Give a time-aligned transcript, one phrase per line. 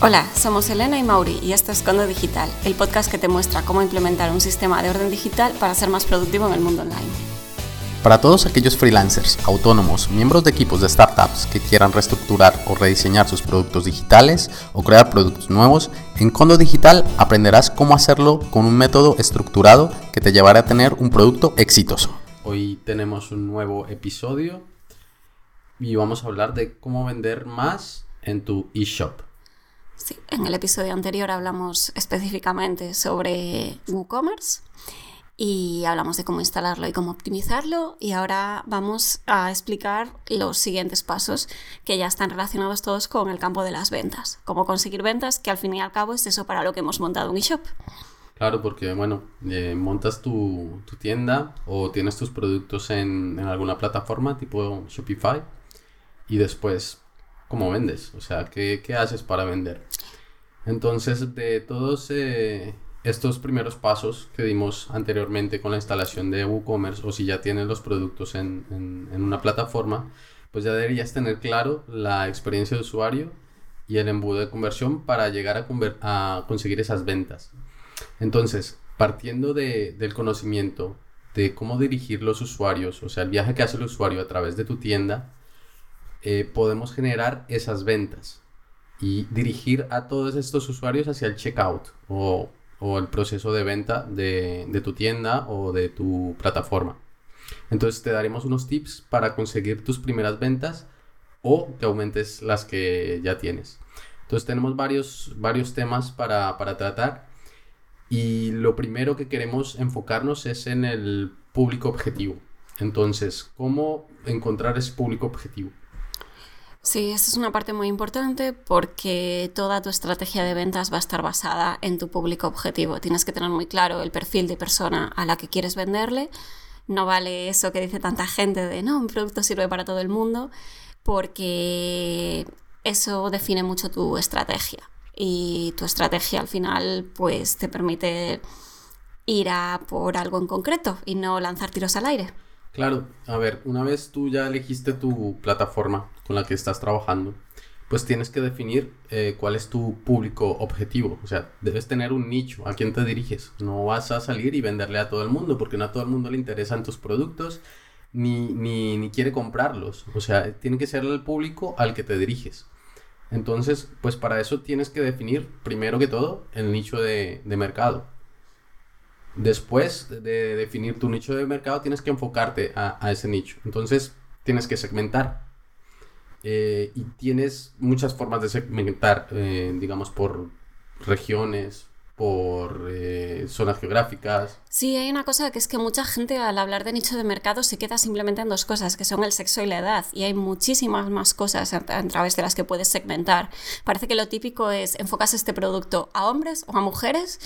[0.00, 3.62] Hola, somos Elena y Mauri y esto es Condo Digital, el podcast que te muestra
[3.62, 7.08] cómo implementar un sistema de orden digital para ser más productivo en el mundo online.
[8.04, 13.28] Para todos aquellos freelancers, autónomos, miembros de equipos de startups que quieran reestructurar o rediseñar
[13.28, 18.76] sus productos digitales o crear productos nuevos, en Condo Digital aprenderás cómo hacerlo con un
[18.76, 22.16] método estructurado que te llevará a tener un producto exitoso.
[22.44, 24.62] Hoy tenemos un nuevo episodio
[25.80, 29.27] y vamos a hablar de cómo vender más en tu eShop.
[29.98, 34.62] Sí, en el episodio anterior hablamos específicamente sobre WooCommerce
[35.36, 41.02] y hablamos de cómo instalarlo y cómo optimizarlo y ahora vamos a explicar los siguientes
[41.02, 41.48] pasos
[41.84, 45.50] que ya están relacionados todos con el campo de las ventas, cómo conseguir ventas, que
[45.50, 47.60] al fin y al cabo es eso para lo que hemos montado un eShop.
[48.34, 54.38] Claro, porque bueno, eh, montas tu, tienda o tienes tus productos en, en alguna plataforma
[54.38, 55.42] tipo Shopify
[56.28, 56.98] y después
[57.48, 59.82] cómo vendes, o sea, qué, haces para vender.
[60.66, 67.06] Entonces, de todos eh, estos primeros pasos que dimos anteriormente con la instalación de WooCommerce,
[67.06, 68.66] o si ya tienes los productos en,
[69.14, 70.12] una plataforma,
[70.52, 73.32] pues ya deberías tener claro la experiencia de usuario
[73.86, 75.66] y el embudo de conversión para llegar
[76.02, 77.52] a conseguir esas ventas.
[78.20, 80.96] Entonces, partiendo del conocimiento
[81.34, 84.56] de cómo dirigir los usuarios, o sea, el viaje que hace el usuario a través
[84.56, 85.32] de tu tienda,
[86.22, 88.42] eh, podemos generar esas ventas
[89.00, 94.66] y dirigir a todos estos usuarios hacia el checkout o, el proceso de venta de,
[94.68, 96.96] de, tu tienda o de tu plataforma.
[97.70, 100.86] Entonces te daremos unos tips para conseguir tus primeras ventas
[101.42, 103.80] o que aumentes las que ya tienes.
[104.22, 107.28] Entonces tenemos varios, varios temas para, para tratar
[108.10, 112.36] y lo primero que queremos enfocarnos es en el público objetivo.
[112.78, 115.70] Entonces, ¿cómo encontrar ese público objetivo?
[116.82, 121.00] Sí, esa es una parte muy importante porque toda tu estrategia de ventas va a
[121.00, 123.00] estar basada en tu público objetivo.
[123.00, 126.30] Tienes que tener muy claro el perfil de persona a la que quieres venderle.
[126.86, 130.08] No vale eso que dice tanta gente de no, un producto sirve para todo el
[130.08, 130.50] mundo,
[131.02, 132.46] porque
[132.84, 134.88] eso define mucho tu estrategia.
[135.14, 138.40] Y tu estrategia al final pues te permite
[139.26, 142.32] ir a por algo en concreto y no lanzar tiros al aire.
[142.72, 147.34] Claro, a ver, una vez tú ya elegiste tu plataforma con la que estás trabajando,
[147.88, 151.18] pues tienes que definir eh, cuál es tu público objetivo.
[151.24, 153.52] O sea, debes tener un nicho, a quién te diriges.
[153.60, 156.08] No vas a salir y venderle a todo el mundo, porque no a todo el
[156.10, 157.60] mundo le interesan tus productos,
[158.12, 160.06] ni, ni, quiere comprarlos.
[160.14, 162.66] O sea, tiene que ser el público al que te diriges.
[163.30, 168.06] Entonces, pues para eso tienes que definir, primero que todo, el nicho de, de mercado.
[169.38, 173.56] Después de definir tu nicho de mercado, tienes que enfocarte a, ese nicho.
[173.64, 174.12] Entonces,
[174.42, 175.46] tienes que segmentar.
[176.42, 180.50] Eh, y tienes muchas formas de segmentar, eh, digamos, por
[181.06, 181.86] regiones,
[182.18, 184.58] por eh, zonas geográficas.
[184.68, 187.62] Sí, hay una cosa que es que mucha gente al hablar de nicho de mercado
[187.62, 190.34] se queda simplemente en dos cosas, que son el sexo y la edad, y hay
[190.34, 193.50] muchísimas más cosas a, través de las que puedes segmentar.
[193.84, 197.38] Parece que lo típico es enfocas este producto a hombres o a mujeres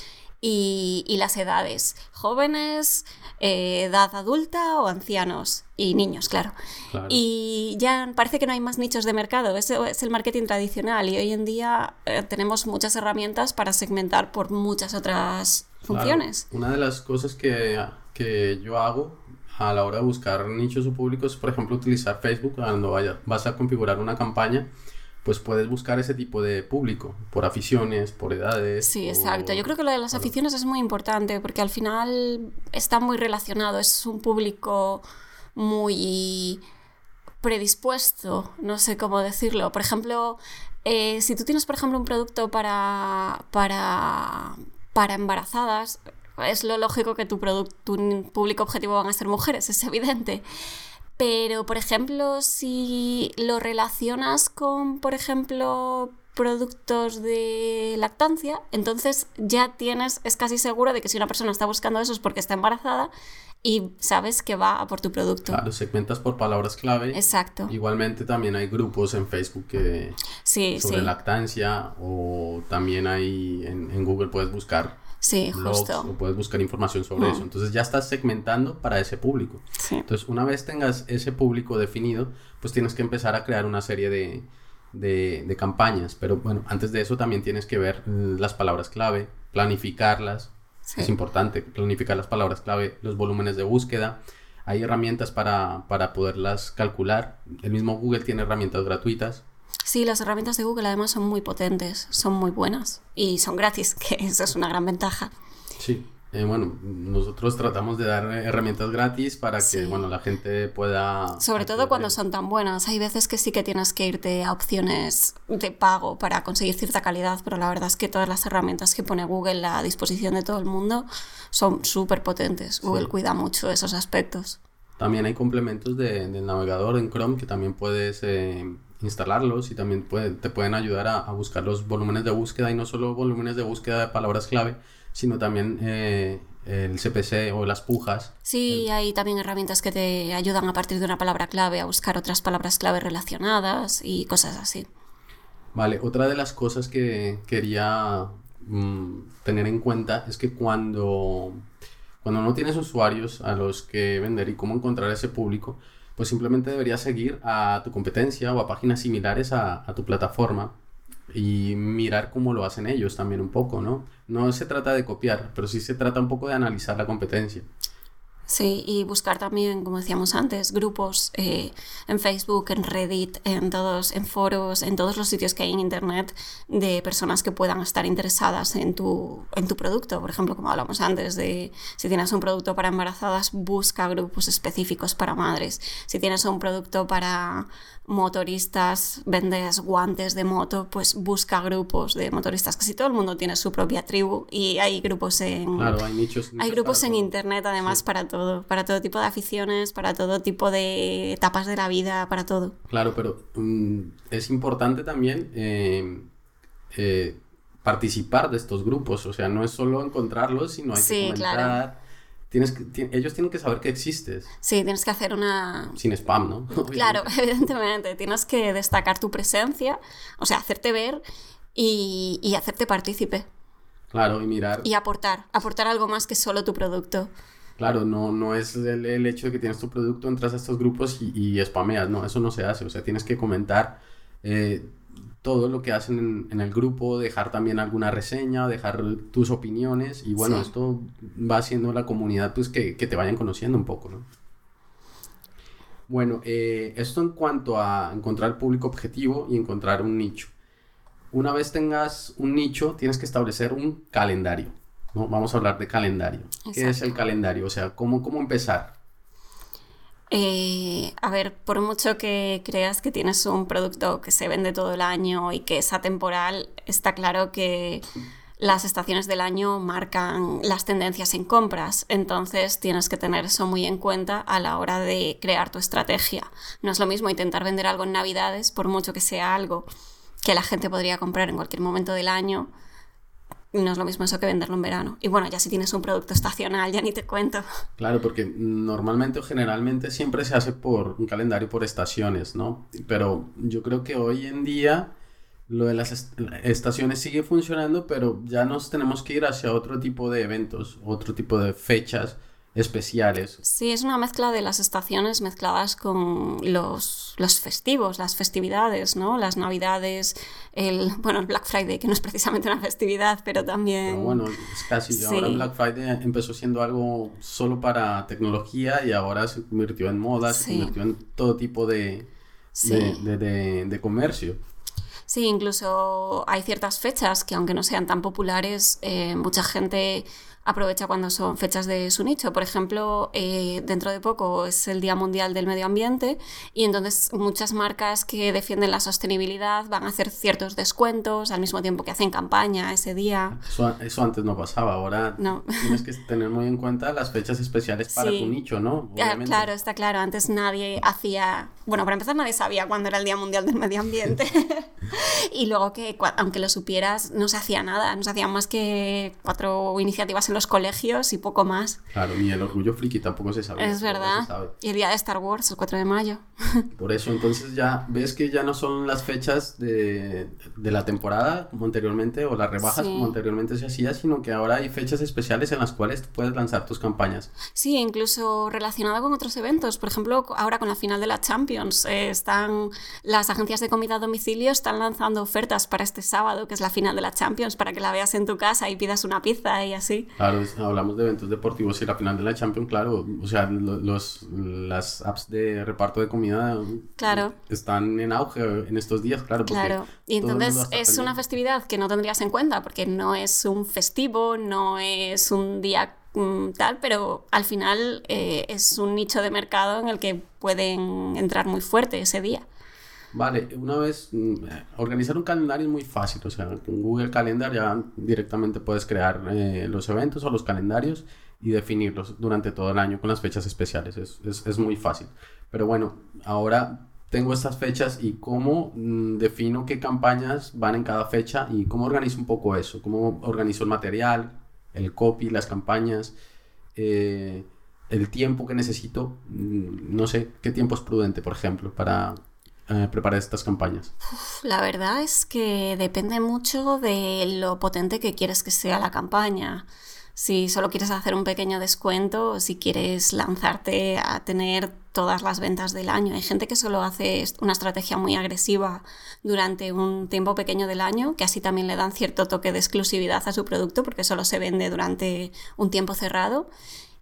[0.45, 3.07] y, las edades, jóvenes,
[3.39, 6.53] eh, edad adulta o ancianos y niños, claro.
[7.09, 11.09] Y ya parece que no hay más nichos de mercado, eso es el marketing tradicional
[11.09, 16.49] y hoy en día eh, tenemos muchas herramientas para segmentar por muchas otras funciones.
[16.51, 17.81] Una de las cosas que,
[18.13, 19.17] que yo hago
[19.59, 23.47] a la hora de buscar nichos o públicos, por ejemplo, utilizar Facebook cuando vaya, vas
[23.47, 24.67] a configurar una campaña
[25.23, 28.87] pues puedes buscar ese tipo de público, por aficiones, por edades.
[28.87, 29.53] Sí, exacto.
[29.53, 33.17] Yo creo que lo de las aficiones es muy importante porque al final está muy
[33.17, 35.03] relacionado, es un público
[35.55, 36.61] muy
[37.41, 39.71] predispuesto, no sé cómo decirlo.
[39.71, 40.39] Por ejemplo,
[40.85, 44.57] eh, si tú tienes, por ejemplo, un producto para, para,
[44.93, 46.01] para embarazadas,
[46.39, 47.39] es lo lógico que tu,
[47.85, 50.43] tu público objetivo van a ser mujeres, es evidente.
[51.23, 60.21] Pero, por ejemplo, si lo relacionas con, por ejemplo, productos de lactancia, entonces ya tienes,
[60.25, 63.09] es casi seguro de que si una persona está buscando eso es porque está embarazada
[63.63, 65.53] y sabes que va a por tu producto.
[65.53, 67.11] Claro, segmentas por palabras clave.
[67.11, 67.69] Exacto.
[67.71, 74.05] Igualmente también hay grupos en Facebook que sí, sobre lactancia o también hay en, en
[74.05, 76.01] Google puedes buscar Sí, justo.
[76.01, 77.43] O puedes buscar información sobre eso.
[77.43, 79.63] Entonces ya estás segmentando para ese público.
[79.93, 84.11] Entonces, una vez tengas ese público definido, pues tienes que empezar a crear una serie
[84.11, 84.43] de,
[84.93, 86.17] de, campañas.
[86.17, 90.51] Pero bueno, antes de eso también tienes que ver las palabras clave, planificarlas.
[90.97, 94.23] Es importante planificar las palabras clave, los volúmenes de búsqueda.
[94.65, 97.39] Hay herramientas para, para poderlas calcular.
[97.63, 99.45] El mismo Google tiene herramientas gratuitas
[99.85, 103.95] Sí, las herramientas de Google además son muy potentes, son muy buenas y son gratis,
[104.09, 105.31] que eso es una gran ventaja.
[105.79, 111.39] Sí, eh, bueno, nosotros tratamos de dar herramientas gratis para que bueno, la gente pueda...
[111.41, 112.89] Sobre todo cuando son tan buenas.
[112.89, 117.03] Hay veces que sí que tienes que irte a opciones de pago para conseguir cierta
[117.03, 120.43] calidad, pero la verdad es que todas las herramientas que pone Google a disposición de
[120.43, 121.05] todo el mundo
[121.51, 122.81] son súper potentes.
[122.81, 124.61] Google cuida mucho esos aspectos.
[124.97, 130.07] También hay complementos de, del navegador en Chrome que también puedes eh, instalarlos y también
[130.41, 133.63] te pueden ayudar a, a buscar los volúmenes de búsqueda y no solo volúmenes de
[133.63, 134.77] búsqueda de palabras clave,
[135.13, 138.33] sino también eh, el CPC o las pujas.
[138.43, 142.17] Sí, hay también herramientas que te ayudan a partir de una palabra clave a buscar
[142.17, 144.87] otras palabras clave relacionadas y cosas así.
[145.75, 148.27] Vale, otra de las cosas que quería
[148.67, 151.53] mm, tener en cuenta es que cuando,
[152.23, 155.79] cuando no tienes usuarios a los que vender y cómo encontrar ese público,
[156.17, 160.73] pues simplemente deberías seguir a tu competencia o a páginas similares a, a tu plataforma
[161.35, 164.05] y mirar cómo lo hacen ellos también un poco, ¿no?
[164.29, 167.63] No se trata de copiar, pero sí se trata un poco de analizar la competencia.
[168.53, 171.73] Sí, y buscar también, como decíamos antes, grupos eh,
[172.07, 175.81] en Facebook, en Reddit, en todos, en foros, en todos los sitios que hay en
[175.81, 176.35] Internet
[176.69, 180.21] de personas que puedan estar interesadas en tu, en tu producto.
[180.21, 185.15] Por ejemplo, como hablamos antes, de si tienes un producto para embarazadas, busca grupos específicos
[185.15, 185.81] para madres.
[186.05, 187.69] Si tienes un producto para
[188.07, 192.77] motoristas, vendes guantes de moto, pues busca grupos de motoristas.
[192.77, 195.77] Casi todo el mundo tiene su propia tribu y hay grupos en...
[195.77, 196.51] Claro, hay nichos.
[196.59, 200.71] hay grupos en Internet además para todo, para todo tipo de aficiones, para todo tipo
[200.71, 202.75] de etapas de la vida, para todo.
[202.89, 204.01] Claro, pero mm,
[204.31, 206.23] es importante también eh,
[206.97, 207.37] eh,
[207.83, 212.03] participar de estos grupos, o sea, no es solo encontrarlos, sino hay que comentar
[212.53, 214.47] ellos tienen que saber que existes.
[214.61, 215.91] Sí, tienes que hacer una...
[215.97, 216.67] Sin spam, ¿no?
[216.91, 218.15] claro, evidentemente.
[218.15, 219.99] Tienes que destacar tu presencia,
[220.39, 221.23] o sea, hacerte ver
[221.75, 223.47] y, hacerte partícipe.
[224.11, 224.83] Claro, y mirar.
[224.85, 227.31] Y aportar, aportar algo más que solo tu producto.
[227.83, 231.21] Claro, no, no es el, hecho de que tienes tu producto, entras a estos grupos
[231.21, 232.85] y, y spameas, no, eso no se hace.
[232.85, 233.99] O sea, tienes que comentar.
[234.45, 234.87] Eh,
[235.43, 239.03] todo lo que hacen en, el grupo, dejar también alguna reseña, dejar
[239.33, 241.01] tus opiniones y bueno, esto
[241.37, 244.25] va haciendo la comunidad pues que, te vayan conociendo un poco, ¿no?
[246.07, 250.47] Bueno, eh, esto en cuanto a encontrar público objetivo y encontrar un nicho.
[251.33, 254.69] Una vez tengas un nicho, tienes que establecer un calendario.
[255.15, 255.29] ¿No?
[255.29, 256.41] Vamos a hablar de calendario.
[256.75, 257.67] ¿Qué es el calendario?
[257.67, 258.95] O sea, ¿cómo, cómo empezar?
[260.35, 264.95] Eh, a ver, por mucho que creas que tienes un producto que se vende todo
[264.95, 268.01] el año y que es atemporal, está claro que
[268.57, 273.85] las estaciones del año marcan las tendencias en compras, entonces tienes que tener eso muy
[273.85, 276.51] en cuenta a la hora de crear tu estrategia.
[276.81, 279.85] No es lo mismo intentar vender algo en Navidades, por mucho que sea algo
[280.43, 282.71] que la gente podría comprar en cualquier momento del año,
[283.73, 285.19] no es lo mismo eso que venderlo en verano.
[285.21, 287.63] Y bueno, ya si tienes un producto estacional, ya ni te cuento.
[287.97, 292.89] Claro, porque normalmente o generalmente siempre se hace por un calendario por estaciones, ¿no?
[293.07, 295.13] Pero yo creo que hoy en día
[295.69, 296.33] lo de las
[296.65, 301.35] estaciones sigue funcionando, pero ya nos tenemos que ir hacia otro tipo de eventos, otro
[301.35, 302.37] tipo de fechas
[302.75, 303.59] especiales.
[303.61, 309.37] Sí, es una mezcla de las estaciones mezcladas con los, los festivos, las festividades, ¿no?
[309.37, 310.35] Las navidades,
[310.73, 314.25] el, bueno, el Black Friday, que no es precisamente una festividad, pero también...
[314.25, 319.63] bueno, es casi, ahora Black Friday empezó siendo algo solo para tecnología y ahora se
[319.65, 322.27] convirtió en moda, se convirtió en todo tipo de,
[322.83, 324.57] de, de, comercio.
[325.27, 330.25] Sí, incluso hay ciertas fechas que aunque no sean tan populares, eh, mucha gente
[330.65, 332.53] aprovecha cuando son fechas de su nicho.
[332.53, 336.39] Por ejemplo, eh, dentro de poco es el Día Mundial del Medio Ambiente
[336.73, 341.83] y entonces muchas marcas que defienden la sostenibilidad van a hacer ciertos descuentos al mismo
[341.83, 343.59] tiempo que hacen campaña ese día.
[343.69, 345.65] Eso, antes no pasaba, ahora no.
[345.83, 349.11] tienes que tener muy en cuenta las fechas especiales para tu nicho, ¿no?
[349.45, 350.21] Claro, está claro.
[350.21, 354.01] Antes nadie hacía, bueno, para empezar nadie sabía cuándo era el Día Mundial del Medio
[354.01, 354.47] Ambiente
[355.53, 359.35] y luego que aunque lo supieras no se hacía nada, no se hacían más que
[359.43, 362.01] cuatro iniciativas los colegios y poco más.
[362.13, 363.89] Claro, ni el orgullo friki tampoco se sabe.
[363.89, 364.71] Es verdad.
[364.81, 366.39] Y el día de Star Wars, el 4 de mayo.
[366.99, 371.69] Por eso, entonces ya ves que ya no son las fechas de, de la temporada
[371.71, 375.73] como anteriormente o las rebajas como anteriormente se hacía, sino que ahora hay fechas especiales
[375.73, 377.51] en las cuales puedes lanzar tus campañas.
[377.73, 379.99] Sí, incluso relacionado con otros eventos.
[379.99, 382.91] Por ejemplo, ahora con la final de la Champions, eh, están
[383.23, 386.91] las agencias de comida a domicilio están lanzando ofertas para este sábado, que es la
[386.91, 389.85] final de la Champions, para que la veas en tu casa y pidas una pizza
[389.85, 390.29] y así.
[390.43, 394.43] Claro, hablamos de eventos deportivos y la final de la Champions, claro, o sea, los,
[394.51, 396.81] las apps de reparto de comida
[397.15, 397.55] claro.
[397.69, 399.65] están en auge en estos días, claro.
[399.65, 403.87] Claro, y entonces es una festividad que no tendrías en cuenta porque no es un
[403.87, 409.51] festivo, no es un día mm, tal, pero al final eh, es un nicho de
[409.53, 412.67] mercado en el que pueden entrar muy fuerte ese día.
[413.35, 414.55] Vale, una vez, mm,
[414.99, 419.43] organizar un calendario es muy fácil, o sea, con Google Calendar ya directamente puedes crear
[419.51, 421.25] eh, los eventos o los calendarios
[421.61, 425.29] y definirlos durante todo el año con las fechas especiales, es, es, es muy fácil.
[425.71, 431.25] Pero bueno, ahora tengo estas fechas y cómo mm, defino qué campañas van en cada
[431.25, 434.61] fecha y cómo organizo un poco eso, cómo organizo el material,
[434.93, 436.35] el copy, las campañas,
[436.97, 437.65] eh,
[438.11, 442.35] el tiempo que necesito, mm, no sé, qué tiempo es prudente, por ejemplo, para
[442.93, 444.13] eh, preparar estas campañas?
[444.63, 449.87] la verdad es que depende mucho de lo potente que quieres que sea la campaña.
[450.35, 455.93] Si solo quieres hacer un pequeño descuento, si quieres lanzarte a tener todas las ventas
[455.93, 456.35] del año.
[456.35, 459.03] Hay gente que solo hace una estrategia muy agresiva
[459.43, 463.43] durante un tiempo pequeño del año, que así también le dan cierto toque de exclusividad
[463.47, 466.69] a su producto porque solo se vende durante un tiempo cerrado.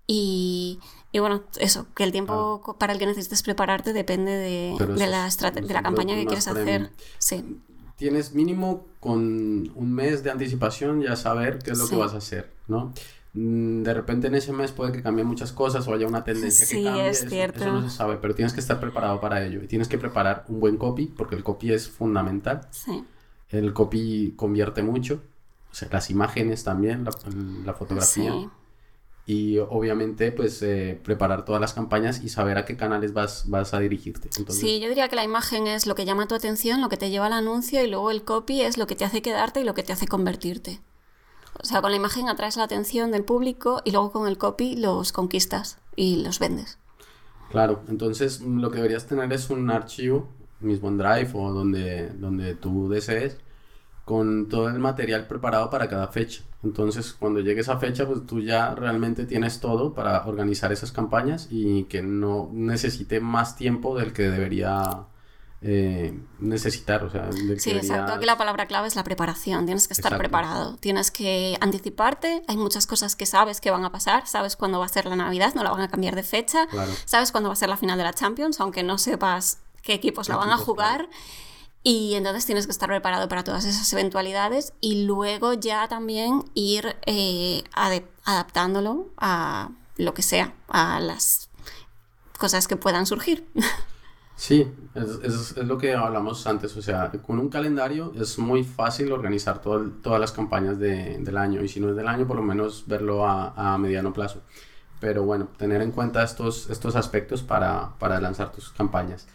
[0.07, 0.81] Y,
[1.13, 5.29] y bueno, eso, que el tiempo para el que necesites prepararte depende de, de la,
[5.29, 6.91] de la campaña que quieres hacer.
[7.19, 7.59] Sí.
[7.97, 12.19] Tienes mínimo con un mes de anticipación ya saber qué es lo que vas a
[12.19, 12.95] hacer, ¿no?
[13.35, 16.67] Mm, de repente en ese mes puede que cambie muchas cosas o haya una tendencia
[16.67, 17.09] que cambie.
[17.09, 17.61] Es cierto.
[17.61, 19.63] Eso, no se sabe, pero tienes que estar preparado para ello.
[19.63, 22.69] Y tienes que preparar un buen copy, porque el copy es fundamental.
[22.71, 23.05] Sí.
[23.49, 25.23] El copy convierte mucho.
[25.73, 27.11] O sea, las imágenes también, la,
[27.65, 28.33] la fotografía.
[28.33, 28.49] Sí
[29.31, 33.73] y obviamente pues eh, preparar todas las campañas y saber a qué canales vas, vas
[33.75, 34.29] a dirigirte.
[34.49, 37.11] Sí, yo diría que la imagen es lo que llama tu atención, lo que te
[37.11, 39.73] lleva al anuncio y luego el copy es lo que te hace quedarte y lo
[39.73, 40.81] que te hace convertirte.
[41.63, 44.75] O sea, con la imagen atraes la atención del público y luego con el copy
[44.75, 46.79] los conquistas y los vendes.
[47.53, 50.27] Claro, entonces lo que deberías tener es un archivo,
[50.59, 53.39] mismo en Drive o donde, donde tú desees,
[54.11, 56.43] con todo el material preparado para cada fecha.
[56.65, 61.47] Entonces, cuando llegue esa fecha, pues tú ya realmente tienes todo para organizar esas campañas
[61.49, 65.07] y que no necesite más tiempo del que debería
[65.63, 67.05] eh, necesitar.
[67.05, 68.15] O sea, sí, exacto.
[68.15, 69.65] Aquí la palabra clave es la preparación.
[69.65, 70.75] Tienes que estar preparado.
[70.79, 72.43] Tienes que anticiparte.
[72.49, 74.27] Hay muchas cosas que sabes que van a pasar.
[74.27, 76.67] Sabes cuándo va a ser la Navidad, no la van a cambiar de fecha.
[77.05, 80.29] Sabes cuándo va a ser la final de la Champions, aunque no sepas qué equipos
[80.29, 81.09] la van a jugar.
[81.83, 86.97] Y entonces tienes que estar preparado para todas esas eventualidades y luego ya también ir
[87.07, 87.65] eh,
[88.25, 91.49] adaptándolo a lo que sea, a las
[92.39, 93.47] cosas que puedan surgir.
[94.41, 99.61] Sí, es, lo que hablamos antes, o sea, con un calendario es muy fácil organizar
[99.61, 103.27] todas las campañas del año y si no es del año, por lo menos verlo
[103.27, 104.41] a, mediano plazo.
[104.99, 109.27] Pero bueno, tener en cuenta estos, estos aspectos para, para lanzar tus campañas.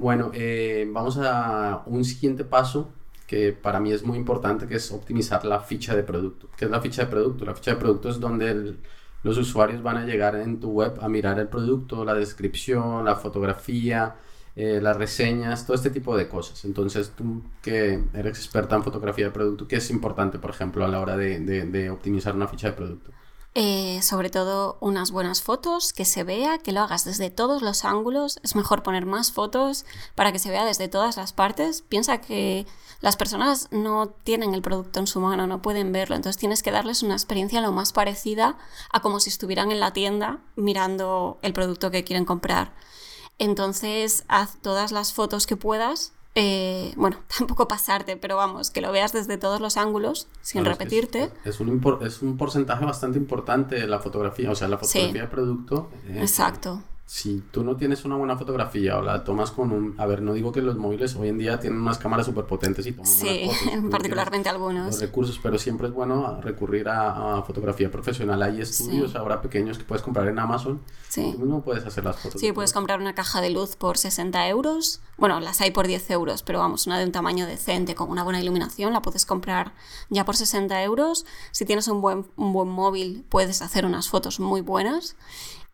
[0.00, 2.90] Bueno, eh, vamos a un siguiente paso
[3.26, 6.48] que para mí es muy importante, que es optimizar la ficha de producto.
[6.56, 7.44] ¿Qué es la ficha de producto?
[7.44, 8.76] La ficha de producto es donde
[9.22, 13.14] los usuarios van a llegar en tu web a mirar el producto, la descripción, la
[13.16, 14.16] fotografía,
[14.56, 16.64] eh, las reseñas, todo este tipo de cosas.
[16.64, 20.88] Entonces, tú que eres experta en fotografía de producto, ¿qué es importante, por ejemplo, a
[20.88, 23.10] la hora de optimizar una ficha de producto?
[23.56, 27.84] Eh, sobre todo unas buenas fotos, que se vea, que lo hagas desde todos los
[27.84, 28.38] ángulos.
[28.44, 31.82] Es mejor poner más fotos para que se vea desde todas las partes.
[31.82, 32.66] Piensa que
[33.00, 36.70] las personas no tienen el producto en su mano, no pueden verlo, entonces tienes que
[36.70, 38.56] darles una experiencia lo más parecida
[38.92, 42.72] a como si estuvieran en la tienda mirando el producto que quieren comprar.
[43.38, 48.92] Entonces haz todas las fotos que puedas eh, bueno, tampoco pasarte, pero vamos, que lo
[48.92, 51.30] veas desde todos los ángulos, sin repetirte.
[51.44, 55.28] Es, un es, un porcentaje bastante importante de la fotografía, o sea, la fotografía de
[55.28, 55.90] producto.
[56.06, 59.96] Eh, Exacto si tú no tienes una buena fotografía o la tomas con un...
[59.98, 62.86] A ver, no digo que los móviles hoy en día tienen unas cámaras súper potentes
[62.86, 63.50] y toman Sí,
[63.90, 64.86] particularmente algunos.
[64.86, 68.40] Los recursos, pero siempre es bueno recurrir a, fotografía profesional.
[68.44, 70.82] Hay estudios ahora pequeños que puedes comprar en Amazon.
[71.08, 71.32] Sí.
[71.32, 72.40] Tú mismo puedes hacer las fotos.
[72.40, 75.00] Sí, puedes comprar una caja de luz por 60 euros.
[75.18, 78.22] Bueno, las hay por 10 euros, pero vamos, una de un tamaño decente, con una
[78.22, 79.74] buena iluminación, la puedes comprar
[80.10, 81.26] ya por 60 euros.
[81.50, 85.16] Si tienes un buen, un buen móvil, puedes hacer unas fotos muy buenas.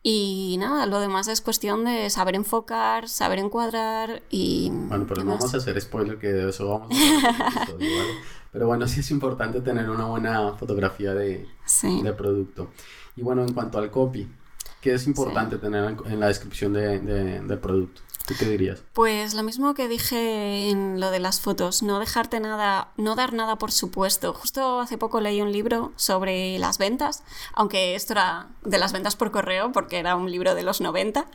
[0.09, 4.69] Y nada, lo demás es cuestión de saber enfocar, saber encuadrar y...
[4.71, 7.75] Bueno, pero no vamos a hacer spoiler que de eso vamos a hacer
[8.53, 11.45] Pero bueno, sí es importante tener una buena fotografía de,
[11.81, 12.71] de producto.
[13.17, 14.29] Y bueno, en cuanto al copy,
[14.79, 18.01] ¿qué es importante tener en la descripción de, del producto?
[18.27, 18.83] ¿Tú qué dirías?
[18.91, 23.31] Pues lo mismo que dije en lo de las fotos, no dejarte nada, no dar
[23.31, 24.33] nada por supuesto.
[24.33, 29.15] Justo hace poco leí un libro sobre las ventas, aunque esto era de las ventas
[29.15, 31.25] por correo, porque era un libro de los 90.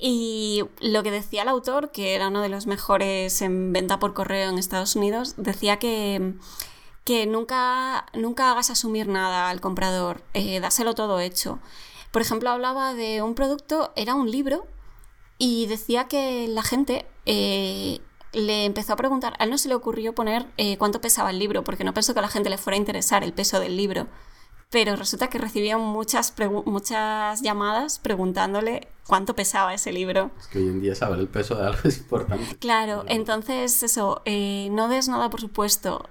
[0.00, 4.12] Y lo que decía el autor, que era uno de los mejores en venta por
[4.12, 6.34] correo en Estados Unidos, decía que
[7.04, 11.60] que nunca, nunca hagas asumir nada al comprador, eh, dáselo todo hecho.
[12.10, 14.66] Por ejemplo, hablaba de un producto, era un libro,
[15.38, 18.00] y decía que la gente eh,
[18.32, 21.38] le empezó a preguntar, a él no se le ocurrió poner eh, cuánto pesaba el
[21.38, 23.76] libro, porque no pensó que a la gente le fuera a interesar el peso del
[23.76, 24.06] libro.
[24.68, 30.32] Pero resulta que recibía muchas, muchas llamadas preguntándole cuánto pesaba ese libro.
[30.40, 32.56] Es que hoy en día saber el peso de algo es importante.
[32.56, 36.08] Claro, entonces eso, eh, no des nada por supuesto,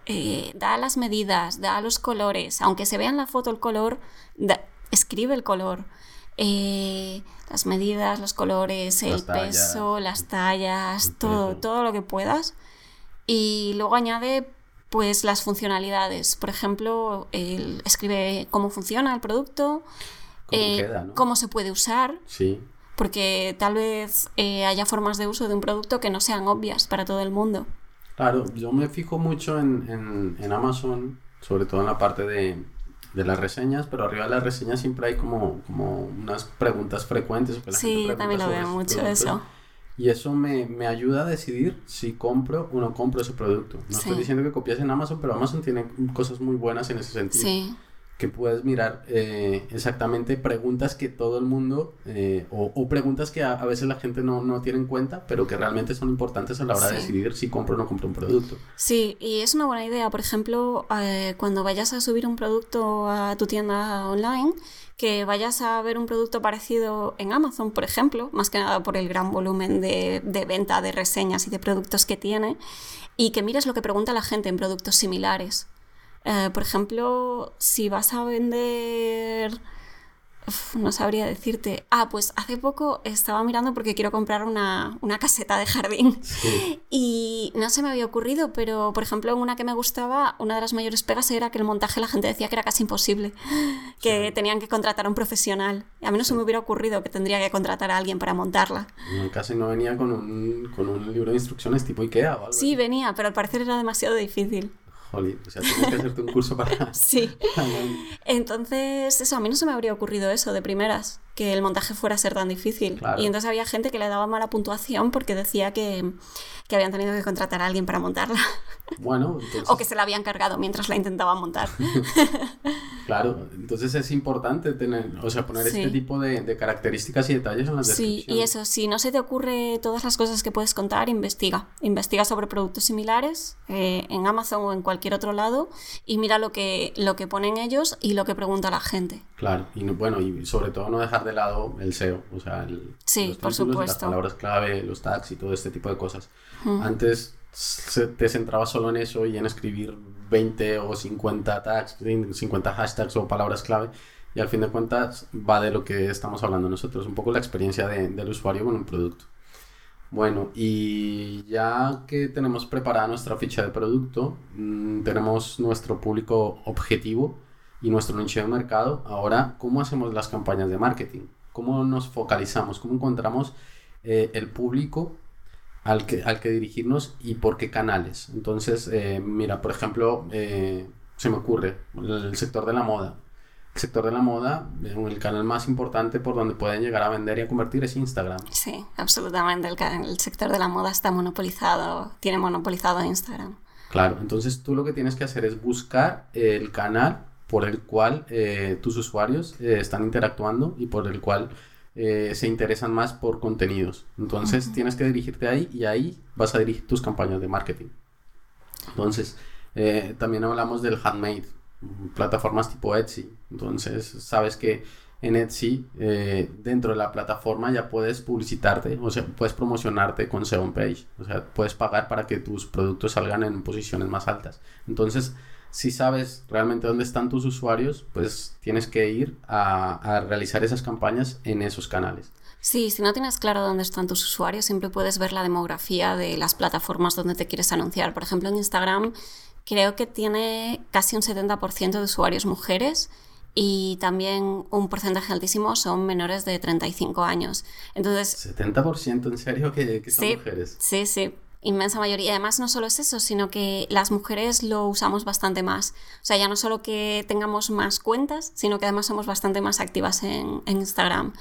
[0.54, 4.00] da las medidas, da los colores, aunque se vea en la foto el color,
[4.90, 5.84] escribe el color.
[6.38, 12.56] Eh, las medidas, los colores, el peso, las tallas, todo, todo lo que puedas.
[13.28, 14.50] Y luego añade
[14.90, 16.36] pues las funcionalidades.
[16.36, 19.84] Por ejemplo, escribe cómo funciona el producto,
[20.48, 22.16] cómo, eh, cómo se puede usar.
[22.26, 22.62] Sí.
[22.96, 26.88] Porque tal vez eh, haya formas de uso de un producto que no sean obvias
[26.88, 27.68] para todo el mundo.
[28.16, 32.64] Claro, yo me fijo mucho en Amazon, sobre todo en la parte de,
[33.16, 37.60] de las reseñas, pero arriba de las reseñas siempre hay como, como unas preguntas frecuentes.
[37.70, 39.42] sí, también lo veo mucho eso.
[39.98, 43.80] Y eso me, me, ayuda a decidir si compro o no compro ese producto.
[43.90, 47.14] No estoy diciendo que copias en Amazon, pero Amazon tiene cosas muy buenas en ese
[47.14, 47.42] sentido.
[47.42, 47.76] Sí
[48.18, 53.56] que puedes mirar eh, exactamente preguntas que todo el mundo, eh, o, preguntas que a,
[53.66, 56.76] veces la gente no, no, tiene en cuenta, pero que realmente son importantes a la
[56.76, 58.58] hora de decidir si compro o no compro un producto.
[58.78, 63.10] Sí, y es una buena idea, por ejemplo, eh, cuando vayas a subir un producto
[63.10, 64.54] a tu tienda online,
[64.96, 68.96] que vayas a ver un producto parecido en Amazon, por ejemplo, más que nada por
[68.96, 72.56] el gran volumen de, de venta de reseñas y de productos que tiene,
[73.18, 75.68] y que mires lo que pregunta la gente en productos similares.
[76.26, 79.62] Eh, por ejemplo, si vas a vender...
[80.76, 81.86] no sabría decirte.
[81.92, 86.20] Ah, pues hace poco estaba mirando porque quiero comprar una, caseta de jardín.
[86.98, 90.56] Y no se me había ocurrido, pero por ejemplo, en una que me gustaba, una
[90.56, 93.34] de las mayores pegas era que el montaje la gente decía que era casi imposible,
[94.02, 95.84] que tenían que contratar a un profesional.
[96.02, 98.88] A mí no se me hubiera ocurrido que tendría que contratar a alguien para montarla.
[99.34, 102.78] Casi no venía con un, con un libro de instrucciones tipo IKEA o algo Sí,
[102.78, 104.72] venía, pero al parecer era demasiado difícil
[105.12, 106.94] o sea, tienes que hacerte un curso para...
[106.94, 107.30] sí.
[108.26, 111.94] entonces, eso, a mí no se me habría ocurrido eso de primeras, que el montaje
[111.94, 113.02] fuera a ser tan difícil.
[113.18, 116.14] Y entonces había gente que le daba mala puntuación porque decía que,
[116.68, 118.40] que habían tenido que contratar a alguien para montarla.
[119.00, 121.70] Bueno, O que se la habían cargado mientras la intentaban montar.
[123.08, 127.78] claro, entonces es importante tener, o sea, poner este tipo de, características y detalles en
[127.78, 128.26] las descripciones.
[128.26, 131.68] Sí, y eso, si no se te ocurre todas las cosas que puedes contar, investiga.
[131.82, 135.70] Investiga sobre productos similares eh, en Amazon o en cualquier otro lado
[136.06, 139.24] y mira lo que, lo que ponen ellos y lo que pregunta la gente.
[139.36, 142.96] Claro, y bueno, y sobre todo no dejar de lado el SEO, o sea, el,
[143.04, 143.82] sí, por supuesto.
[143.82, 146.30] las palabras clave, los tags y todo este tipo de cosas.
[146.82, 147.36] Antes
[148.18, 149.98] te centrabas solo en eso y en escribir
[150.30, 153.90] 20 o 50 tags, 50 hashtags o palabras clave.
[154.34, 157.40] Y al fin de cuentas va de lo que estamos hablando nosotros, un poco la
[157.40, 159.26] experiencia del usuario con un producto.
[160.12, 167.38] Bueno, y ya que tenemos preparada nuestra ficha de producto, mm, tenemos nuestro público objetivo
[167.82, 171.28] y nuestro nicho de mercado, ahora, ¿cómo hacemos las campañas de marketing?
[171.52, 172.80] ¿Cómo nos focalizamos?
[172.80, 173.54] ¿Cómo encontramos
[174.04, 175.14] eh, el público
[175.86, 178.30] al que, al que dirigirnos y por qué canales.
[178.34, 183.16] Entonces, eh, mira, por ejemplo, eh, se me ocurre el sector de la moda.
[183.76, 187.10] El sector de la moda, eh, el canal más importante por donde pueden llegar a
[187.10, 188.40] vender y a convertir es Instagram.
[188.50, 189.68] Sí, absolutamente.
[189.68, 193.56] El, el sector de la moda está monopolizado, tiene monopolizado Instagram.
[193.92, 198.26] Claro, entonces tú lo que tienes que hacer es buscar el canal por el cual
[198.82, 201.50] tus usuarios están interactuando y por el cual
[201.96, 204.06] eh, se interesan más por contenidos.
[204.18, 207.88] Entonces tienes que dirigirte ahí y ahí vas a dirigir tus campañas de marketing.
[208.90, 209.38] Entonces,
[209.76, 211.46] eh, también hablamos del handmade,
[212.14, 213.32] plataformas tipo Etsy.
[213.50, 214.84] Entonces, sabes que
[215.22, 220.46] en Etsy, eh, dentro de la plataforma ya puedes publicitarte, o sea, puedes promocionarte con
[220.46, 221.06] SEO page.
[221.18, 224.62] O sea, puedes pagar para que tus productos salgan en posiciones más altas.
[224.88, 225.34] Entonces,
[225.72, 231.40] si sabes realmente dónde están tus usuarios, pues tienes que ir a, realizar esas campañas
[231.44, 232.32] en esos canales.
[232.62, 236.38] Sí, si no tienes claro dónde están tus usuarios, siempre puedes ver la demografía de
[236.38, 238.14] las plataformas donde te quieres anunciar.
[238.14, 239.14] Por ejemplo, en Instagram
[239.66, 243.10] creo que tiene casi un 70% de usuarios mujeres
[243.54, 247.66] y también un porcentaje altísimo son menores de 35 años.
[247.94, 248.56] Entonces...
[248.58, 250.78] ¿70% en serio que, que son mujeres?
[250.80, 251.34] Sí, sí
[251.66, 252.32] inmensa mayoría.
[252.32, 255.92] Además no solo es eso, sino que las mujeres lo usamos bastante más.
[256.22, 259.80] O sea, ya no solo que tengamos más cuentas, sino que además somos bastante más
[259.80, 261.34] activas en, Instagram.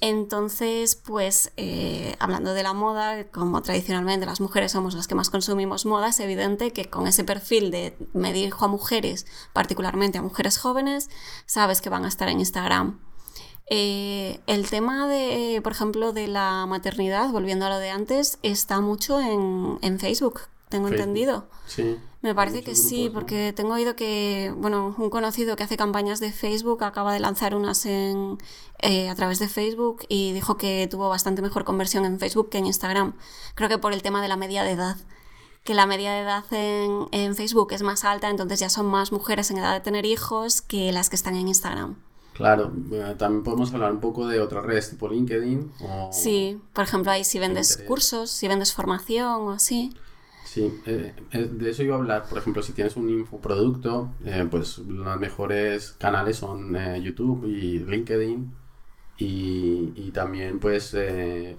[0.00, 0.96] entonces...
[0.96, 5.86] pues eh, hablando de la moda, como tradicionalmente las mujeres somos las que más consumimos
[5.86, 10.58] moda, es evidente que con ese perfil de me dirijo a mujeres, particularmente a mujeres
[10.58, 11.10] jóvenes,
[11.46, 13.00] sabes que van a estar en Instagram.
[13.66, 18.80] Eh, el tema de, por ejemplo, de la maternidad, volviendo a lo de antes, está
[18.80, 21.46] mucho en, Facebook, tengo entendido.
[21.66, 21.96] Sí.
[22.20, 26.32] Me parece que sí, porque tengo oído que, bueno, un conocido que hace campañas de
[26.32, 28.38] Facebook acaba de lanzar unas en,
[28.80, 32.58] eh, a través de Facebook y dijo que tuvo bastante mejor conversión en Facebook que
[32.58, 33.14] en Instagram.
[33.54, 34.96] Creo que por el tema de la media de edad
[35.64, 39.12] que la media de edad en, en, Facebook es más alta, entonces ya son más
[39.12, 41.96] mujeres en edad de tener hijos que las que están en Instagram.
[42.34, 45.70] Claro, eh, también podemos hablar un poco de otras redes tipo LinkedIn.
[45.80, 46.10] O...
[46.12, 49.94] Sí, por ejemplo, ahí si vendes cursos, si vendes formación o así.
[50.44, 52.28] Sí, eh, eh, de eso iba a hablar.
[52.28, 54.10] Por ejemplo, si tienes un infoproducto,
[54.50, 58.52] pues los mejores canales son YouTube y LinkedIn.
[59.16, 60.96] Y, y también, pues,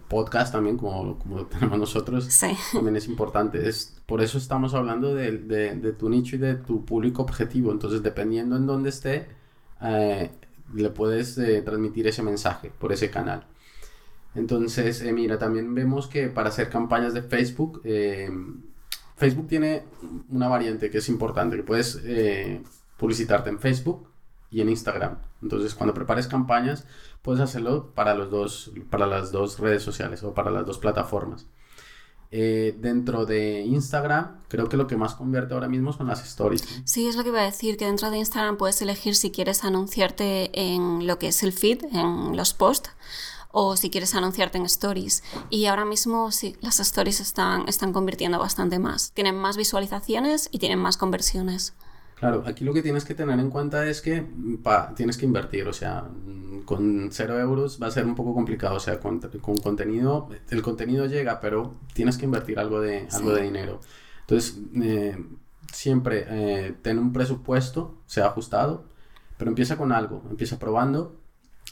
[0.09, 2.47] podcast también, como, como tenemos nosotros, sí.
[2.73, 3.69] también es importante.
[3.69, 7.71] Es, por eso estamos hablando de, de, de, tu nicho y de tu público objetivo.
[7.71, 9.29] Entonces, dependiendo en dónde esté,
[10.73, 13.45] le puedes eh, transmitir ese mensaje por ese canal.
[14.33, 18.29] Entonces, eh, mira, también vemos que para hacer campañas de Facebook, eh,
[19.15, 19.83] Facebook tiene
[20.29, 22.01] una variante que es importante, que puedes
[22.97, 24.09] publicitarte en Facebook
[24.51, 25.19] y en Instagram.
[25.41, 26.85] Entonces, cuando prepares campañas,
[27.21, 31.47] puedes hacerlo para, los dos, para las dos redes sociales o para las dos plataformas.
[32.37, 36.67] Eh, dentro de Instagram, creo que lo que más convierte ahora mismo son las stories.
[36.83, 39.63] Sí, es lo que iba a decir, que dentro de Instagram puedes elegir si quieres
[39.63, 42.89] anunciarte en lo que es el feed, en los posts,
[43.53, 45.23] o si quieres anunciarte en stories.
[45.49, 49.13] Y ahora mismo sí, las stories están, están convirtiendo bastante más.
[49.13, 51.73] Tienen más visualizaciones y tienen más conversiones.
[52.25, 54.25] Claro, aquí lo que tienes que tener en cuenta es que
[54.95, 56.09] tienes que invertir, o sea,
[56.65, 59.19] con cero euros va a ser un poco complicado, o sea, con,
[59.61, 63.79] contenido, el contenido llega, pero tienes que invertir algo de, algo de dinero.
[64.21, 65.23] Entonces, eh,
[65.71, 68.85] siempre eh, ten un presupuesto, sea ajustado,
[69.37, 71.21] pero empieza con algo, empieza probando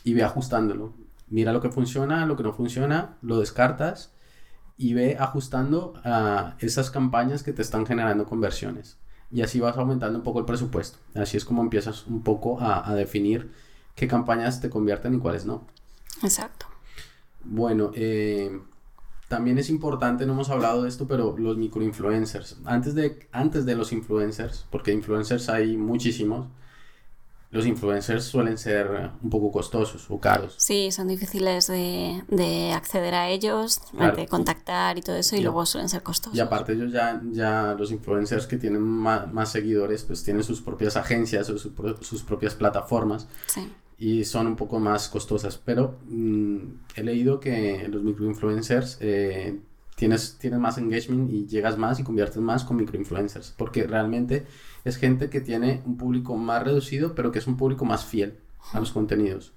[0.03, 0.93] y ve ajustándolo.
[1.29, 4.13] Mira lo que funciona, lo que no funciona, lo descartas
[4.77, 8.99] y ve ajustando a esas campañas que te están generando conversiones
[9.33, 10.99] y así vas aumentando un poco el presupuesto.
[11.15, 13.51] Así es como empiezas un poco a, definir
[13.95, 15.65] qué campañas te convierten y cuáles no.
[16.21, 16.67] Exacto.
[17.43, 18.61] Bueno, eh,
[19.27, 22.57] también es importante, no hemos hablado de esto, pero los microinfluencers.
[22.65, 26.47] Antes de, antes de los influencers, porque influencers hay muchísimos,
[27.53, 30.55] los influencers suelen ser un poco costosos o caros.
[30.57, 33.79] Sí, son difíciles de, acceder a ellos,
[34.15, 36.35] de contactar y todo eso, y luego suelen ser costosos.
[36.35, 40.97] Y aparte ellos ya, ya los influencers que tienen más, seguidores, pues tienen sus propias
[40.97, 43.27] agencias o sus propias plataformas.
[43.45, 43.71] Sí.
[43.99, 45.59] Y son un poco más costosas.
[45.63, 46.57] Pero mm,
[46.95, 49.59] he leído que los microinfluencers eh,
[50.03, 53.53] tienes, tienes más engagement y llegas más y conviertes más con microinfluencers.
[53.57, 54.45] Porque realmente
[54.83, 58.37] es gente que tiene un público más reducido, pero que es un público más fiel
[58.73, 59.53] a los contenidos.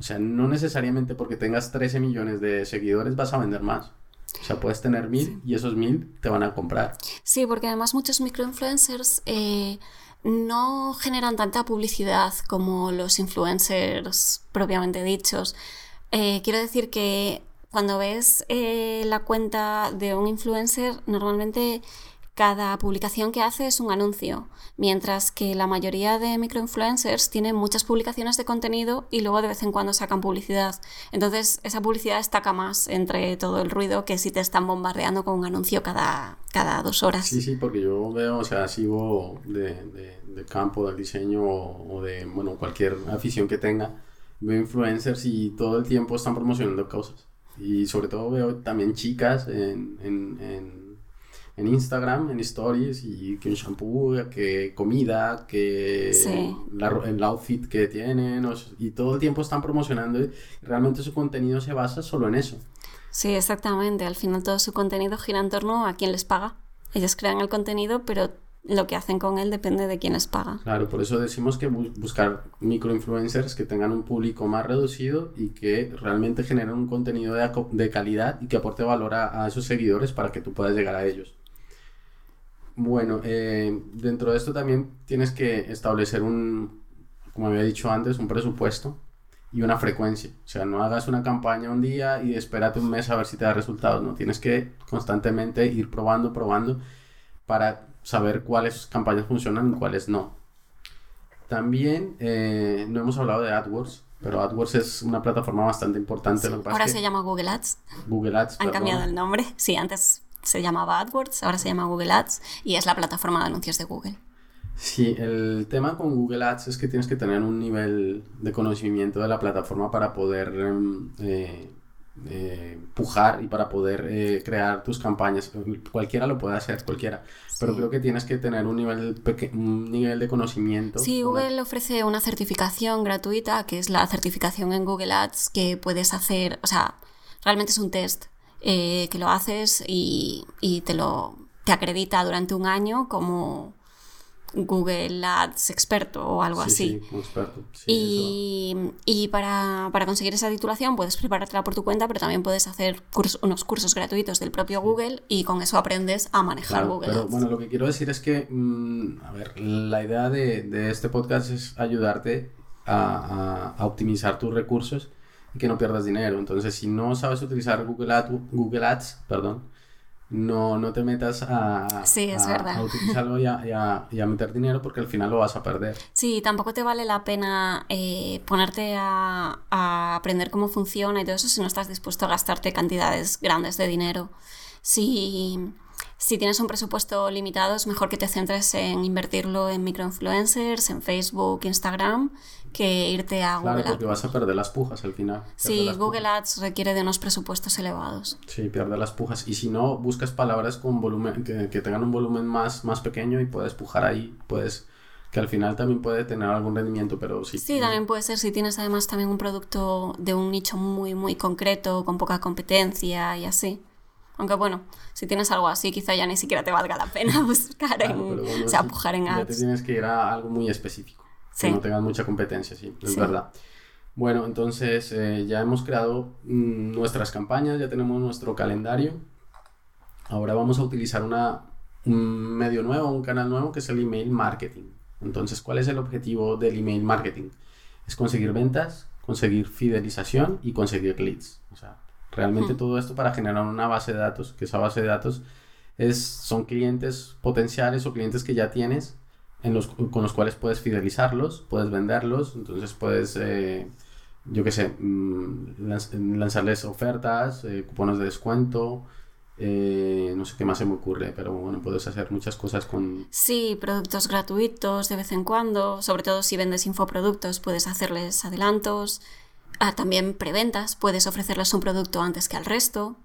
[0.00, 3.92] O sea, no necesariamente porque tengas 13 millones de seguidores vas a vender más.
[4.40, 6.96] O sea, puedes tener mil y esos mil te van a comprar.
[7.22, 9.78] Sí, porque además muchos microinfluencers eh,
[10.24, 15.54] no generan tanta publicidad como los influencers propiamente dichos.
[16.12, 17.42] Eh, quiero decir que
[17.72, 21.80] cuando ves eh, la cuenta de un influencer, normalmente
[22.34, 27.84] cada publicación que hace es un anuncio, mientras que la mayoría de microinfluencers tienen muchas
[27.84, 30.80] publicaciones de contenido y luego de vez en cuando sacan publicidad.
[31.12, 35.38] Entonces esa publicidad destaca más entre todo el ruido que si te están bombardeando con
[35.38, 37.26] un anuncio cada, cada dos horas.
[37.26, 39.74] Sí, sí, porque yo veo, o sea, sigo de,
[40.26, 44.02] de, campo, del diseño o, de, bueno, cualquier afición que tenga,
[44.40, 47.31] veo influencers y todo el tiempo están promocionando cosas.
[47.62, 50.82] Y sobre todo veo también chicas en, en
[51.56, 58.48] en Instagram, en stories, y que un shampoo, que comida, que el outfit que tienen,
[58.78, 60.30] y todo el tiempo están promocionando y
[60.62, 62.56] realmente su contenido se basa solo en eso.
[63.10, 64.06] Sí, exactamente.
[64.06, 66.56] Al final todo su contenido gira en torno a quién les paga.
[66.94, 68.30] Ellos crean el contenido, pero
[68.64, 70.60] lo que hacen con él depende de quién les paga.
[70.62, 75.92] Claro, por eso decimos que buscar microinfluencers que tengan un público más reducido y que
[76.00, 80.30] realmente generen un contenido de, calidad y que aporte valor a, a esos seguidores para
[80.30, 81.34] que tú puedas llegar a ellos.
[82.76, 86.82] Bueno, eh, dentro de esto también tienes que establecer un,
[87.34, 88.98] como había dicho antes, un presupuesto
[89.52, 90.30] y una frecuencia.
[90.44, 93.36] O sea, no hagas una campaña un día y espérate un mes a ver si
[93.36, 94.02] te da resultados.
[94.02, 96.80] No, tienes que constantemente ir probando, probando
[97.46, 100.34] para saber cuáles campañas funcionan y cuáles no.
[101.48, 106.48] También eh, no hemos hablado de AdWords, pero AdWords es una plataforma bastante importante.
[106.48, 107.78] ahora se llama Google Ads.
[108.06, 108.60] Google Ads.
[108.60, 109.44] Han cambiado el nombre.
[109.56, 113.46] Sí, antes se llamaba AdWords, ahora se llama Google Ads y es la plataforma de
[113.46, 114.16] anuncios de Google.
[114.76, 119.20] Sí, el tema con Google Ads es que tienes que tener un nivel de conocimiento
[119.20, 121.70] de la plataforma para poder em, eh,
[122.28, 125.50] eh, pujar y para poder eh, crear tus campañas.
[125.90, 127.24] Cualquiera lo puede hacer, cualquiera.
[127.58, 129.22] Pero creo que tienes que tener un nivel,
[129.52, 130.98] un nivel de conocimiento.
[130.98, 136.12] Sí, Google ofrece una certificación gratuita, que es la certificación en Google Ads, que puedes
[136.12, 136.96] hacer, o sea,
[137.44, 138.26] realmente es un test
[138.60, 143.74] que lo haces y, y te lo te acredita durante un año como
[144.54, 147.00] Google Ads experto o algo así.
[147.02, 147.64] Sí, experto.
[147.86, 153.02] y, para, conseguir esa titulación puedes preparártela por tu cuenta, pero también puedes hacer
[153.42, 157.48] unos cursos gratuitos del propio Google y con eso aprendes a manejar Google pero, Bueno,
[157.48, 161.78] lo que quiero decir es que, mm, a ver, la idea de, este podcast es
[161.78, 162.50] ayudarte
[162.86, 165.10] a, optimizar tus recursos
[165.54, 166.38] y que no pierdas dinero.
[166.38, 169.71] Entonces, si no sabes utilizar Google Ads, Google Ads perdón,
[170.32, 171.86] no, no te metas a,
[172.82, 175.96] utilizarlo y a, meter dinero porque al final lo vas a perder.
[176.14, 179.58] Sí, tampoco te vale la pena eh, ponerte a,
[180.16, 183.86] aprender cómo funciona y todo eso si no estás dispuesto a gastarte cantidades grandes de
[183.86, 184.30] dinero.
[184.80, 185.58] Si,
[186.16, 191.02] si tienes un presupuesto limitado, es mejor que te centres en invertirlo en microinfluencers, en
[191.02, 192.30] Facebook, Instagram
[192.72, 193.90] que irte a Google Ads.
[193.90, 195.44] porque vas a perder las pujas al final.
[195.56, 198.38] Sí, Google Ads requiere de unos presupuestos elevados.
[198.46, 199.46] Sí, pierde las pujas.
[199.46, 203.46] Y si no, buscas palabras con volumen, que, tengan un volumen más, más pequeño y
[203.46, 204.88] puedes pujar ahí, puedes
[205.30, 207.56] que al final también puede tener algún rendimiento, pero sí.
[207.56, 211.36] Sí, también puede ser si tienes además también un producto de un nicho muy, muy
[211.36, 213.82] concreto, con poca competencia y así.
[214.36, 214.82] Aunque bueno,
[215.14, 218.68] si tienes algo así, quizá ya ni siquiera te valga la pena buscar en, o
[218.68, 219.38] sea, pujar en ads.
[219.38, 221.21] Ya te tienes que ir a algo muy específico
[221.58, 223.50] que no tengan mucha competencia, sí, es verdad.
[224.14, 229.14] Bueno, entonces eh, ya hemos creado mm, nuestras campañas, ya tenemos nuestro calendario.
[230.28, 231.62] Ahora vamos a utilizar una,
[232.04, 234.90] un medio nuevo, un canal nuevo que es el email marketing.
[235.20, 237.50] Entonces, ¿cuál es el objetivo del email marketing?
[238.06, 241.60] Es conseguir ventas, conseguir fidelización y conseguir leads.
[241.72, 241.96] O sea,
[242.32, 245.42] realmente todo esto para generar una base de datos, que esa base de datos
[245.96, 249.16] es, son clientes potenciales o clientes que ya tienes
[249.70, 253.86] los, con los cuales puedes fidelizarlos, puedes venderlos, entonces puedes, eh,
[254.44, 255.88] yo qué sé, mm,
[256.38, 259.04] lanzarles ofertas, eh, cupones de descuento,
[259.58, 263.26] eh, no sé qué más se me ocurre, pero bueno, puedes hacer muchas cosas con...
[263.30, 269.20] Sí, productos gratuitos de vez en cuando, sobre todo si vendes infoproductos, puedes hacerles adelantos,
[269.78, 273.16] ah, también preventas, puedes ofrecerles un producto antes que al resto.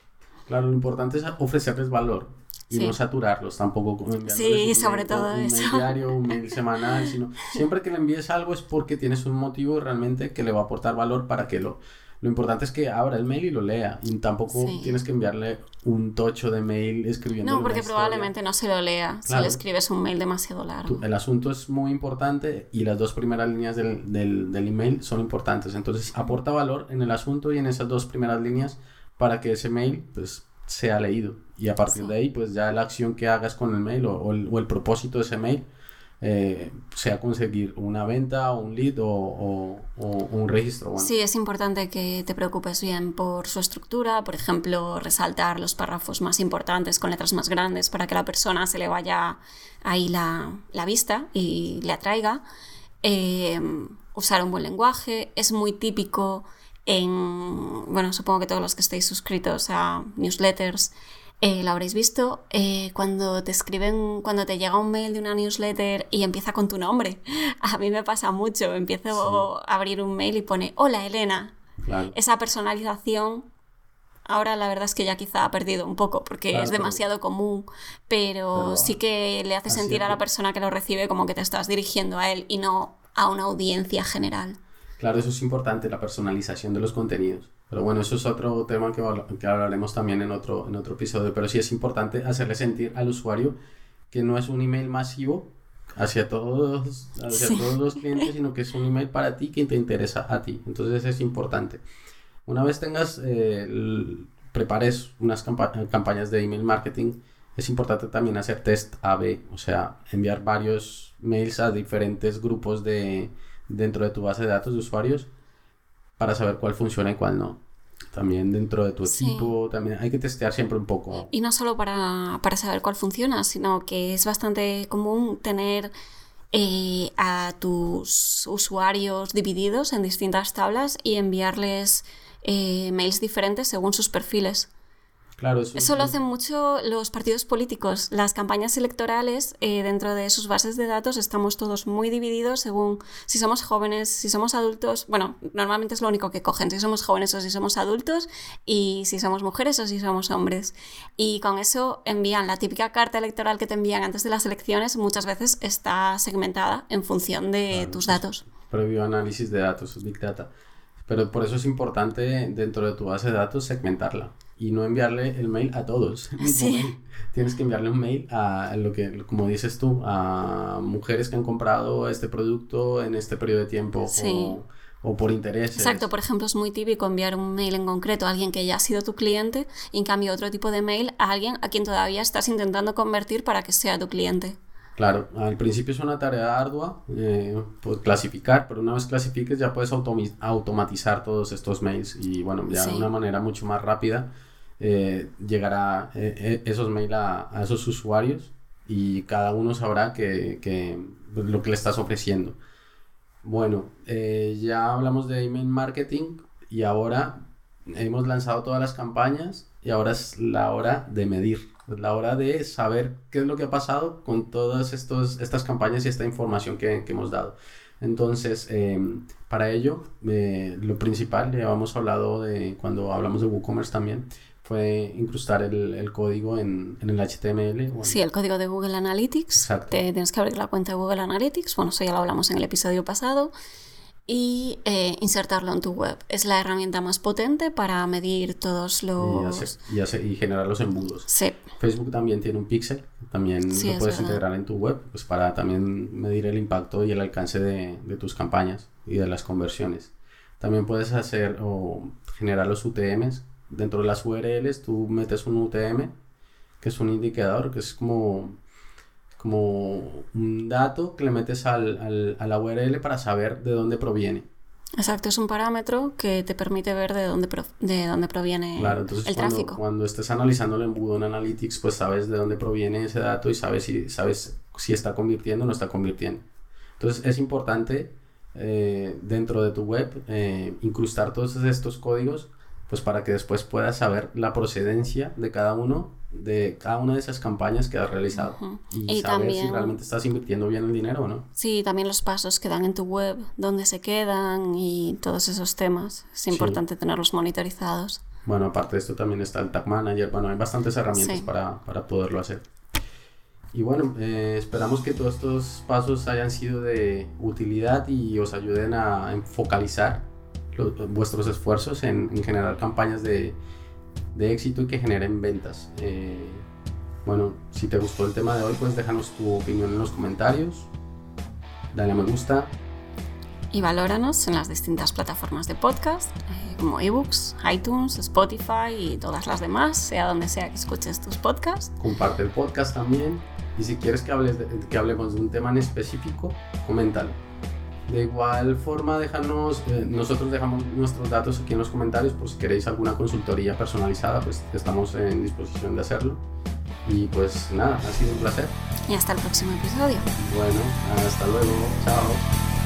[0.45, 2.27] Claro, lo importante es ofrecerles valor
[2.69, 5.55] y no saturarlos tampoco con sí, sobre todo un eso.
[5.55, 9.33] mail diario, un mail semanal, sino siempre que le envíes algo es porque tienes un
[9.33, 11.79] motivo realmente que le va a aportar valor para que lo...
[12.19, 13.99] Lo importante es que abra el mail y lo lea.
[14.01, 17.51] Y tampoco tienes que enviarle un tocho de mail escribiendo.
[17.51, 20.99] No, porque probablemente no se lo lea si le escribes un mail demasiado largo.
[21.03, 25.19] el asunto es muy importante y las dos primeras líneas del, del, del email son
[25.19, 25.75] importantes.
[25.75, 28.79] Entonces, aporta valor en el asunto y en esas dos primeras líneas
[29.19, 31.35] para que ese mail pues, sea leído.
[31.57, 34.31] Y a partir de ahí, pues ya la acción que hagas con el mail o,
[34.31, 35.63] el, propósito de ese mail
[36.21, 40.97] eh, sea conseguir una venta, un lead o, un registro.
[40.99, 46.21] Sí, es importante que te preocupes bien por su estructura, por ejemplo, resaltar los párrafos
[46.21, 49.37] más importantes con letras más grandes para que la persona se le vaya
[49.83, 52.43] ahí la, vista y le atraiga.
[53.03, 53.59] Eh,
[54.17, 56.43] usar un buen lenguaje, es muy típico
[56.87, 60.91] en, bueno, supongo que todos los que estéis suscritos a newsletters
[61.39, 65.35] eh, lo habréis visto, eh, cuando te escriben, cuando te llega un mail de una
[65.35, 67.19] newsletter y empieza con tu nombre.
[67.61, 71.53] A mí me pasa mucho, empiezo a abrir un mail y pone, hola Elena.
[72.15, 73.45] Esa personalización,
[74.25, 77.65] ahora la verdad es que ya quizá ha perdido un poco porque es demasiado común,
[78.09, 81.39] pero, sí que le hace sentir a la persona que lo recibe como que te
[81.39, 84.57] estás dirigiendo a él y no a una audiencia general.
[84.97, 87.49] Claro, eso es importante, la personalización de los contenidos.
[87.69, 89.03] Pero bueno, eso es otro tema que,
[89.39, 91.33] que hablaremos también en otro, en otro episodio.
[91.33, 93.55] Pero sí es importante hacerle sentir al usuario
[94.09, 95.51] que no es un email masivo
[95.95, 99.75] hacia todos, hacia todos los clientes, sino que es un email para ti que te
[99.75, 100.61] interesa a ti.
[100.65, 101.79] Entonces es importante.
[102.45, 103.67] Una vez tengas, eh,
[104.53, 107.13] prepares unas campañas de email marketing,
[107.57, 113.29] es importante también hacer test AB, o sea, enviar varios mails a diferentes grupos de,
[113.67, 115.27] dentro de tu base de datos de usuarios
[116.17, 117.59] para saber cuál funciona y cuál no.
[118.13, 121.27] También dentro de tu equipo, también hay que testear siempre un poco.
[121.31, 125.91] Y no solo para, para saber cuál funciona, sino que es bastante común tener
[126.51, 132.05] eh, a tus usuarios divididos en distintas tablas y enviarles
[132.43, 134.69] eh, mails diferentes según sus perfiles.
[135.37, 138.07] Claro, eso, lo hacen mucho los partidos políticos.
[138.09, 142.97] Las campañas electorales, eh, dentro de sus bases de datos, estamos todos muy divididos según
[143.27, 145.05] si somos jóvenes, si somos adultos.
[145.07, 148.29] Bueno, normalmente es lo único que cogen, si somos jóvenes o si somos adultos,
[148.65, 150.73] y si somos mujeres o si somos hombres.
[151.17, 154.97] Y con eso envían la típica carta electoral que te envían antes de las elecciones,
[154.97, 158.47] muchas veces está segmentada en función de tus datos.
[158.71, 160.49] Previo análisis de datos, Big Data.
[161.05, 165.39] Pero por eso es importante dentro de tu base de datos segmentarla y no enviarle
[165.39, 166.29] el mail a todos.
[167.33, 171.43] Tienes que enviarle un mail a lo que, como dices tú, a mujeres que han
[171.43, 174.07] comprado este producto en este periodo de tiempo
[175.03, 175.75] o, por interés.
[175.77, 178.75] Exacto, por ejemplo, es muy típico enviar un mail en concreto a alguien que ya
[178.75, 181.83] ha sido tu cliente y en cambio otro tipo de mail a alguien a quien
[181.83, 184.57] todavía estás intentando convertir para que sea tu cliente.
[184.95, 189.71] Claro, al principio es una tarea ardua eh, pues, clasificar, pero una vez clasifiques ya
[189.71, 194.33] puedes automatizar todos estos mails y bueno, ya de una manera mucho más rápida
[194.79, 198.51] eh, llegará eh, eh, esos mails a, esos usuarios
[198.87, 200.59] y cada uno sabrá que,
[201.33, 202.53] pues, lo que le estás ofreciendo.
[203.43, 206.37] Bueno, ya hablamos de email marketing
[206.69, 207.39] y ahora
[207.95, 212.63] hemos lanzado todas las campañas y ahora es la hora de medir, la hora de
[212.65, 216.77] saber qué es lo que ha pasado con todas estos, estas campañas y esta información
[216.77, 217.55] que, que hemos dado.
[218.01, 218.69] Entonces,
[219.47, 224.25] para ello, lo principal, ya hemos hablado de cuando hablamos de WooCommerce también,
[224.67, 228.03] fue incrustar el, el código en, en, el HTML.
[228.03, 229.61] Sí, el código de Google Analytics.
[229.61, 229.87] Exacto.
[229.91, 231.77] Te, tienes que abrir la cuenta de Google Analytics.
[231.77, 233.53] Bueno, eso ya lo hablamos en el episodio pasado.
[234.29, 236.17] Y eh, insertarlo en tu web.
[236.27, 239.79] Es la herramienta más potente para medir todos los...
[239.89, 241.23] Y, y, generar los embudos.
[241.27, 241.53] Sí.
[241.79, 243.05] Facebook también tiene un pixel.
[243.31, 247.21] También lo puedes integrar en tu web pues para también medir el impacto y el
[247.21, 250.11] alcance de, de tus campañas y de las conversiones.
[250.59, 256.09] También puedes hacer o generar los UTMs dentro de las URLs tú metes un UTM,
[256.79, 258.55] que es un indicador, que es como,
[259.37, 264.43] como un dato que le metes al, a la URL para saber de dónde proviene.
[264.95, 267.49] Exacto, es un parámetro que te permite ver de dónde,
[267.81, 269.75] de dónde proviene claro, entonces el cuando, tráfico.
[269.75, 273.53] Cuando estés analizando el embudo en Analytics, pues sabes de dónde proviene ese dato y
[273.53, 276.39] sabes si, sabes si está convirtiendo o no está convirtiendo.
[276.93, 278.13] Entonces es importante
[278.55, 282.47] eh, dentro de tu web eh, incrustar todos estos códigos
[282.89, 287.19] pues para que después puedas saber la procedencia de cada uno, de cada una de
[287.19, 291.27] esas campañas que has realizado y, saber si realmente estás invirtiendo bien el dinero o
[291.27, 291.43] no.
[291.53, 295.75] Sí, también los pasos que dan en tu web, dónde se quedan y todos esos
[295.75, 296.25] temas.
[296.33, 298.21] Es importante tenerlos monitorizados.
[298.45, 302.07] Bueno, aparte de esto también está el Tag Manager, bueno, hay bastantes herramientas para, para,
[302.07, 302.61] poderlo hacer.
[303.73, 308.93] Y bueno, eh, esperamos que todos estos pasos hayan sido de utilidad y os ayuden
[308.93, 310.21] a focalizar
[311.09, 313.53] vuestros esfuerzos en, generar campañas de,
[314.35, 315.91] de, éxito y que generen ventas.
[316.01, 316.37] Eh,
[317.25, 320.87] bueno, si te gustó el tema de hoy, pues déjanos tu opinión en los comentarios.
[321.95, 322.65] Dale a me gusta.
[323.71, 329.45] Y valóranos en las distintas plataformas de podcast, eh, como ebooks, iTunes, Spotify y todas
[329.45, 331.91] las demás, sea donde sea que escuches tus podcasts.
[332.01, 333.39] Comparte el podcast también.
[333.77, 334.57] Y si quieres que, hables
[334.89, 336.53] que hablemos de un tema en específico,
[336.87, 337.46] coméntalo.
[338.11, 342.57] De igual forma, déjanos, eh, nosotros dejamos nuestros datos aquí en los comentarios por si
[342.57, 346.37] queréis alguna consultoría personalizada, pues estamos en disposición de hacerlo.
[347.09, 348.67] Y pues nada, ha sido un placer.
[349.09, 350.17] Y hasta el próximo episodio.
[350.55, 350.79] Bueno,
[351.25, 351.71] hasta luego.
[352.05, 352.76] Chao.